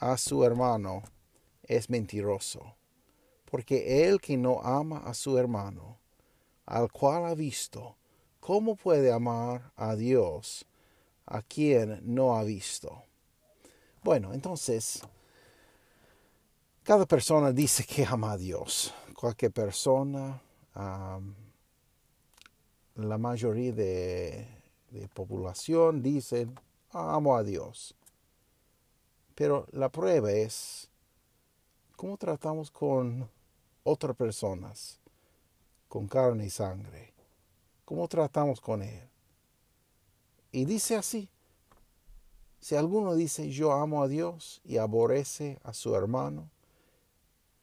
a 0.00 0.18
su 0.18 0.44
hermano, 0.44 1.02
es 1.62 1.88
mentiroso. 1.88 2.76
porque 3.50 4.06
el 4.06 4.20
que 4.20 4.36
no 4.36 4.60
ama 4.60 4.98
a 4.98 5.14
su 5.14 5.38
hermano, 5.38 5.98
al 6.66 6.92
cual 6.92 7.24
ha 7.24 7.34
visto, 7.34 7.96
¿cómo 8.44 8.76
puede 8.76 9.10
amar 9.10 9.72
a 9.74 9.96
Dios 9.96 10.66
a 11.24 11.40
quien 11.40 11.98
no 12.02 12.36
ha 12.36 12.44
visto? 12.44 13.02
Bueno, 14.02 14.34
entonces, 14.34 15.00
cada 16.82 17.06
persona 17.06 17.52
dice 17.52 17.86
que 17.86 18.04
ama 18.04 18.32
a 18.32 18.36
Dios. 18.36 18.92
Cualquier 19.18 19.50
persona, 19.50 20.42
la 22.96 23.16
mayoría 23.16 23.72
de, 23.72 24.46
de 24.90 25.08
población 25.08 26.02
dicen, 26.02 26.54
amo 26.90 27.34
a 27.36 27.42
Dios. 27.42 27.94
Pero 29.34 29.66
la 29.72 29.88
prueba 29.88 30.30
es 30.30 30.90
cómo 31.96 32.18
tratamos 32.18 32.70
con 32.70 33.26
otras 33.84 34.14
personas, 34.14 35.00
con 35.88 36.06
carne 36.06 36.44
y 36.44 36.50
sangre. 36.50 37.13
¿Cómo 37.84 38.08
tratamos 38.08 38.60
con 38.60 38.82
Él? 38.82 39.08
Y 40.52 40.64
dice 40.64 40.96
así, 40.96 41.28
si 42.60 42.76
alguno 42.76 43.14
dice 43.14 43.50
yo 43.50 43.72
amo 43.72 44.02
a 44.02 44.08
Dios 44.08 44.60
y 44.64 44.78
aborrece 44.78 45.58
a 45.62 45.74
su 45.74 45.94
hermano, 45.94 46.50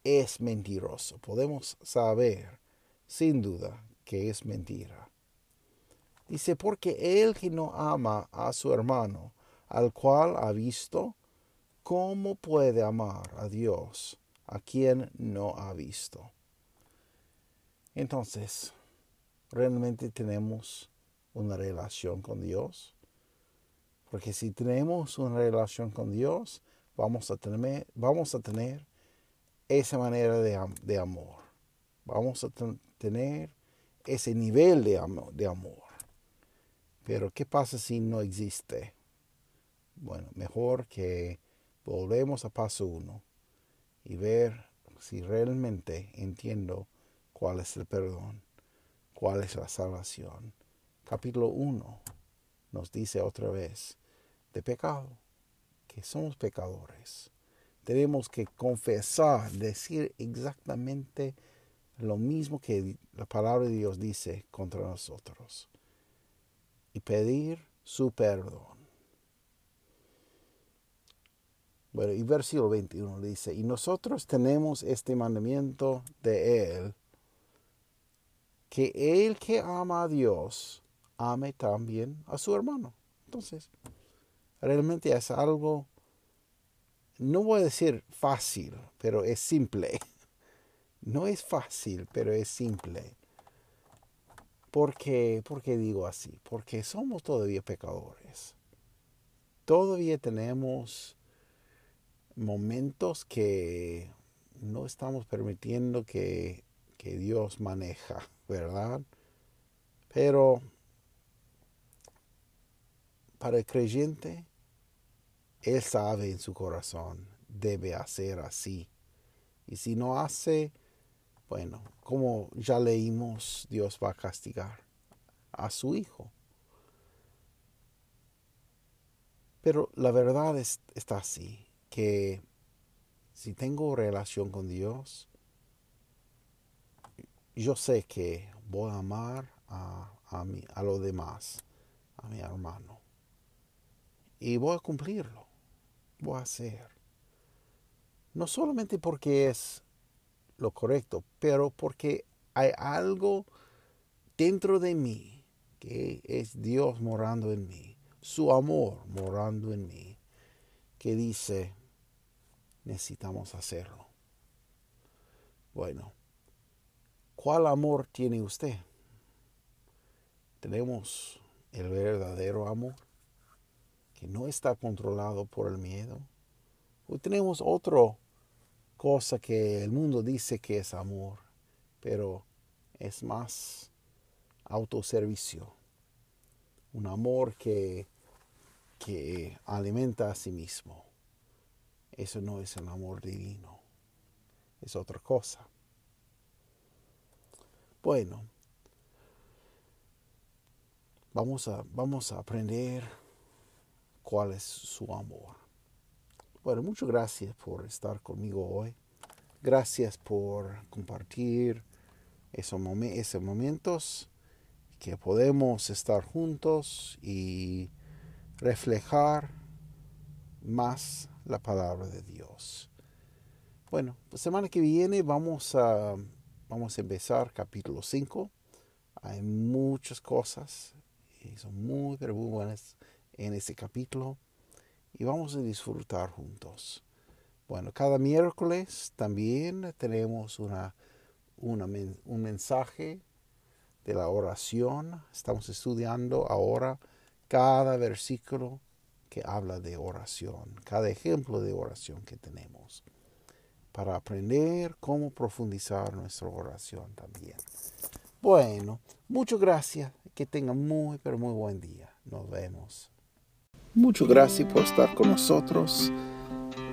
es 0.03 0.39
mentiroso. 0.39 1.17
Podemos 1.19 1.77
saber 1.81 2.59
sin 3.07 3.41
duda 3.41 3.83
que 4.03 4.29
es 4.29 4.45
mentira. 4.45 5.09
Dice, 6.27 6.55
porque 6.55 7.21
el 7.21 7.33
que 7.33 7.49
no 7.49 7.73
ama 7.73 8.29
a 8.31 8.53
su 8.53 8.73
hermano, 8.73 9.33
al 9.67 9.91
cual 9.91 10.37
ha 10.37 10.51
visto, 10.51 11.15
¿cómo 11.83 12.35
puede 12.35 12.83
amar 12.83 13.33
a 13.37 13.49
Dios 13.49 14.17
a 14.51 14.59
quien 14.59 15.09
no 15.17 15.55
ha 15.57 15.73
visto. 15.73 16.29
Entonces, 17.95 18.73
¿realmente 19.51 20.09
tenemos 20.09 20.89
una 21.33 21.57
relación 21.57 22.21
con 22.21 22.41
Dios? 22.41 22.95
Porque 24.09 24.33
si 24.33 24.51
tenemos 24.51 25.17
una 25.19 25.37
relación 25.37 25.89
con 25.91 26.11
Dios, 26.11 26.61
vamos 26.97 27.31
a 27.31 27.37
tener, 27.37 27.87
vamos 27.95 28.35
a 28.35 28.39
tener 28.39 28.85
esa 29.69 29.97
manera 29.97 30.39
de, 30.39 30.59
de 30.83 30.97
amor. 30.97 31.37
Vamos 32.05 32.43
a 32.43 32.49
tener 32.97 33.49
ese 34.05 34.35
nivel 34.35 34.83
de 34.83 34.99
de 35.33 35.45
amor. 35.45 35.83
Pero 37.05 37.31
¿qué 37.31 37.45
pasa 37.45 37.77
si 37.77 37.99
no 37.99 38.21
existe? 38.21 38.93
Bueno, 39.95 40.27
mejor 40.35 40.87
que 40.87 41.39
volvemos 41.85 42.45
a 42.45 42.49
paso 42.49 42.85
uno 42.85 43.21
y 44.03 44.15
ver 44.15 44.65
si 44.99 45.21
realmente 45.21 46.11
entiendo 46.15 46.87
cuál 47.33 47.59
es 47.59 47.75
el 47.77 47.85
perdón, 47.85 48.41
cuál 49.21 49.43
es 49.43 49.55
la 49.55 49.67
salvación. 49.67 50.51
Capítulo 51.03 51.49
1 51.49 51.99
nos 52.71 52.91
dice 52.91 53.21
otra 53.21 53.51
vez 53.51 53.95
de 54.51 54.63
pecado, 54.63 55.09
que 55.85 56.01
somos 56.01 56.35
pecadores. 56.35 57.29
Tenemos 57.83 58.29
que 58.29 58.47
confesar, 58.47 59.51
decir 59.51 60.15
exactamente 60.17 61.35
lo 61.99 62.17
mismo 62.17 62.59
que 62.59 62.97
la 63.13 63.27
palabra 63.27 63.67
de 63.67 63.75
Dios 63.75 63.99
dice 63.99 64.47
contra 64.49 64.81
nosotros 64.81 65.69
y 66.91 66.99
pedir 66.99 67.59
su 67.83 68.09
perdón. 68.09 68.79
Bueno, 71.93 72.11
y 72.11 72.23
versículo 72.23 72.69
21 72.69 73.21
dice, 73.21 73.53
y 73.53 73.61
nosotros 73.61 74.25
tenemos 74.25 74.81
este 74.81 75.15
mandamiento 75.15 76.03
de 76.23 76.75
Él, 76.75 76.95
que 78.71 78.93
el 78.95 79.37
que 79.37 79.59
ama 79.59 80.03
a 80.03 80.07
Dios, 80.07 80.81
ame 81.17 81.51
también 81.51 82.23
a 82.25 82.37
su 82.37 82.55
hermano. 82.55 82.93
Entonces, 83.25 83.69
realmente 84.61 85.11
es 85.11 85.29
algo, 85.29 85.85
no 87.17 87.43
voy 87.43 87.59
a 87.59 87.63
decir 87.65 88.01
fácil, 88.11 88.73
pero 88.97 89.23
es 89.23 89.39
simple. 89.39 89.99
No 91.03 91.25
es 91.25 91.43
fácil, 91.43 92.07
pero 92.13 92.31
es 92.31 92.47
simple. 92.47 93.15
¿Por 94.69 94.93
qué? 94.93 95.41
¿Por 95.43 95.63
qué 95.63 95.75
digo 95.75 96.05
así? 96.05 96.39
Porque 96.47 96.83
somos 96.83 97.23
todavía 97.23 97.63
pecadores. 97.63 98.53
Todavía 99.65 100.19
tenemos 100.19 101.17
momentos 102.35 103.25
que 103.25 104.11
no 104.61 104.85
estamos 104.85 105.25
permitiendo 105.25 106.03
que, 106.03 106.63
que 107.01 107.17
Dios 107.17 107.59
maneja, 107.59 108.29
¿verdad? 108.47 109.01
Pero 110.13 110.61
para 113.39 113.57
el 113.57 113.65
creyente, 113.65 114.45
él 115.63 115.81
sabe 115.81 116.29
en 116.29 116.37
su 116.37 116.53
corazón, 116.53 117.27
debe 117.47 117.95
hacer 117.95 118.37
así. 118.37 118.87
Y 119.65 119.77
si 119.77 119.95
no 119.95 120.19
hace, 120.19 120.71
bueno, 121.49 121.81
como 122.03 122.51
ya 122.53 122.79
leímos, 122.79 123.65
Dios 123.71 123.97
va 124.03 124.11
a 124.11 124.13
castigar 124.13 124.81
a 125.53 125.71
su 125.71 125.95
hijo. 125.95 126.29
Pero 129.61 129.89
la 129.95 130.11
verdad 130.11 130.55
está 130.93 131.17
así 131.17 131.65
que 131.89 132.43
si 133.33 133.55
tengo 133.55 133.95
relación 133.95 134.51
con 134.51 134.67
Dios, 134.67 135.30
yo 137.55 137.75
sé 137.75 138.03
que 138.03 138.49
voy 138.69 138.91
a 138.91 138.99
amar 138.99 139.51
a, 139.67 140.11
a, 140.29 140.45
a 140.75 140.83
los 140.83 141.01
demás, 141.01 141.63
a 142.17 142.27
mi 142.27 142.39
hermano. 142.39 142.99
Y 144.39 144.57
voy 144.57 144.75
a 144.75 144.79
cumplirlo, 144.79 145.45
voy 146.19 146.39
a 146.39 146.43
hacer. 146.43 146.87
No 148.33 148.47
solamente 148.47 148.97
porque 148.97 149.49
es 149.49 149.83
lo 150.57 150.71
correcto, 150.71 151.23
pero 151.39 151.69
porque 151.69 152.25
hay 152.53 152.71
algo 152.77 153.45
dentro 154.37 154.79
de 154.79 154.95
mí 154.95 155.43
que 155.79 156.21
es 156.23 156.61
Dios 156.61 157.01
morando 157.01 157.51
en 157.51 157.67
mí, 157.67 157.97
su 158.21 158.51
amor 158.51 159.03
morando 159.07 159.73
en 159.73 159.87
mí, 159.87 160.15
que 160.99 161.15
dice, 161.15 161.73
necesitamos 162.83 163.55
hacerlo. 163.55 164.07
Bueno, 165.73 166.13
¿cuál 167.41 167.65
amor 167.65 168.05
tiene 168.11 168.39
usted? 168.43 168.75
Tenemos 170.59 171.41
el 171.71 171.89
verdadero 171.89 172.67
amor 172.67 172.93
que 174.13 174.27
no 174.27 174.47
está 174.47 174.75
controlado 174.75 175.45
por 175.45 175.71
el 175.71 175.79
miedo. 175.79 176.19
O 177.07 177.17
tenemos 177.17 177.59
otra 177.65 178.15
cosa 178.95 179.39
que 179.39 179.83
el 179.83 179.89
mundo 179.89 180.21
dice 180.21 180.59
que 180.59 180.77
es 180.77 180.93
amor, 180.93 181.39
pero 181.99 182.45
es 182.99 183.23
más 183.23 183.89
autoservicio. 184.65 185.73
Un 186.93 187.07
amor 187.07 187.55
que, 187.55 188.07
que 188.99 189.57
alimenta 189.65 190.29
a 190.29 190.35
sí 190.35 190.51
mismo. 190.51 191.05
Eso 192.11 192.39
no 192.39 192.61
es 192.61 192.77
el 192.77 192.87
amor 192.87 193.19
divino, 193.19 193.79
es 194.81 194.95
otra 194.95 195.17
cosa. 195.19 195.67
Bueno, 198.03 198.41
vamos 201.35 201.67
a, 201.67 201.83
vamos 201.93 202.31
a 202.31 202.39
aprender 202.39 203.03
cuál 204.23 204.53
es 204.53 204.63
su 204.63 205.13
amor. 205.13 205.55
Bueno, 206.63 206.81
muchas 206.81 207.07
gracias 207.07 207.55
por 207.55 207.85
estar 207.85 208.19
conmigo 208.21 208.67
hoy. 208.67 208.95
Gracias 209.61 210.17
por 210.17 210.83
compartir 210.89 211.83
esos, 212.53 212.81
esos 212.81 213.41
momentos 213.43 214.27
que 214.97 215.15
podemos 215.15 215.91
estar 215.91 216.23
juntos 216.23 217.19
y 217.21 217.91
reflejar 218.57 219.51
más 220.63 221.29
la 221.45 221.59
palabra 221.59 222.07
de 222.07 222.23
Dios. 222.23 222.89
Bueno, 223.91 224.17
semana 224.33 224.69
que 224.69 224.81
viene 224.81 225.21
vamos 225.21 225.75
a, 225.75 226.15
vamos 226.71 226.97
a 226.97 227.01
empezar 227.01 227.51
capítulo 227.51 228.01
5. 228.01 228.49
Hay 229.23 229.41
muchas 229.41 230.21
cosas 230.21 230.93
y 231.41 231.57
son 231.57 231.85
muy, 231.85 232.15
pero 232.15 232.33
muy 232.33 232.49
buenas 232.49 232.95
en 233.33 233.53
ese 233.53 233.75
capítulo 233.75 234.37
y 235.11 235.25
vamos 235.25 235.53
a 235.57 235.59
disfrutar 235.59 236.29
juntos. 236.29 237.03
Bueno, 237.67 237.91
cada 237.91 238.17
miércoles 238.17 239.11
también 239.17 239.93
tenemos 239.97 240.59
una, 240.59 240.95
un 241.57 242.41
mensaje 242.41 243.19
de 244.05 244.13
la 244.13 244.29
oración. 244.29 245.21
Estamos 245.33 245.67
estudiando 245.67 246.47
ahora 246.49 246.99
cada 247.49 247.97
versículo 247.97 248.79
que 249.29 249.43
habla 249.43 249.81
de 249.81 249.97
oración, 249.97 250.73
cada 250.85 251.09
ejemplo 251.09 251.59
de 251.59 251.73
oración 251.73 252.21
que 252.21 252.37
tenemos. 252.37 253.03
Para 253.91 254.15
aprender 254.15 254.95
cómo 254.99 255.29
profundizar 255.29 256.13
nuestra 256.15 256.47
oración 256.47 257.13
también. 257.15 257.57
Bueno, 258.41 258.99
muchas 259.27 259.59
gracias. 259.59 260.11
Que 260.33 260.45
tengan 260.45 260.87
muy, 260.87 261.17
pero 261.17 261.37
muy 261.37 261.53
buen 261.53 261.81
día. 261.81 262.09
Nos 262.25 262.49
vemos. 262.49 263.11
Muchas 263.93 264.27
gracias 264.27 264.71
por 264.71 264.83
estar 264.83 265.13
con 265.13 265.29
nosotros. 265.29 266.11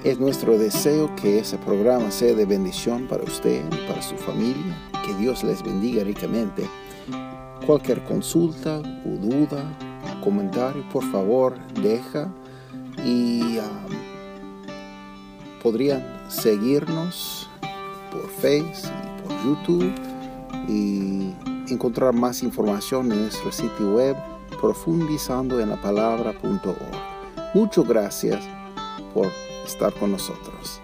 Es 0.04 0.18
nuestro 0.18 0.58
deseo 0.58 1.14
que 1.16 1.38
ese 1.38 1.56
programa 1.58 2.10
sea 2.10 2.34
de 2.34 2.44
bendición 2.44 3.06
para 3.06 3.22
usted 3.22 3.64
y 3.64 3.88
para 3.88 4.02
su 4.02 4.16
familia. 4.16 4.76
Que 5.06 5.14
Dios 5.14 5.44
les 5.44 5.62
bendiga 5.62 6.02
ricamente. 6.02 6.68
Cualquier 7.66 8.02
consulta 8.04 8.78
o 8.78 9.08
duda, 9.08 9.78
comentario, 10.22 10.88
por 10.88 11.04
favor, 11.12 11.56
deja 11.74 12.32
y 13.04 13.58
um, 13.58 13.86
podrían 15.62 16.17
seguirnos 16.28 17.48
por 18.10 18.28
Facebook 18.28 18.92
y 19.04 19.22
por 19.22 19.44
YouTube 19.44 19.94
y 20.68 21.34
encontrar 21.72 22.12
más 22.12 22.42
información 22.42 23.10
en 23.12 23.22
nuestro 23.22 23.50
sitio 23.52 23.94
web 23.94 24.16
profundizando 24.60 25.60
en 25.60 25.70
la. 25.70 25.76
Muchas 27.54 27.86
gracias 27.86 28.44
por 29.14 29.28
estar 29.64 29.92
con 29.94 30.12
nosotros. 30.12 30.80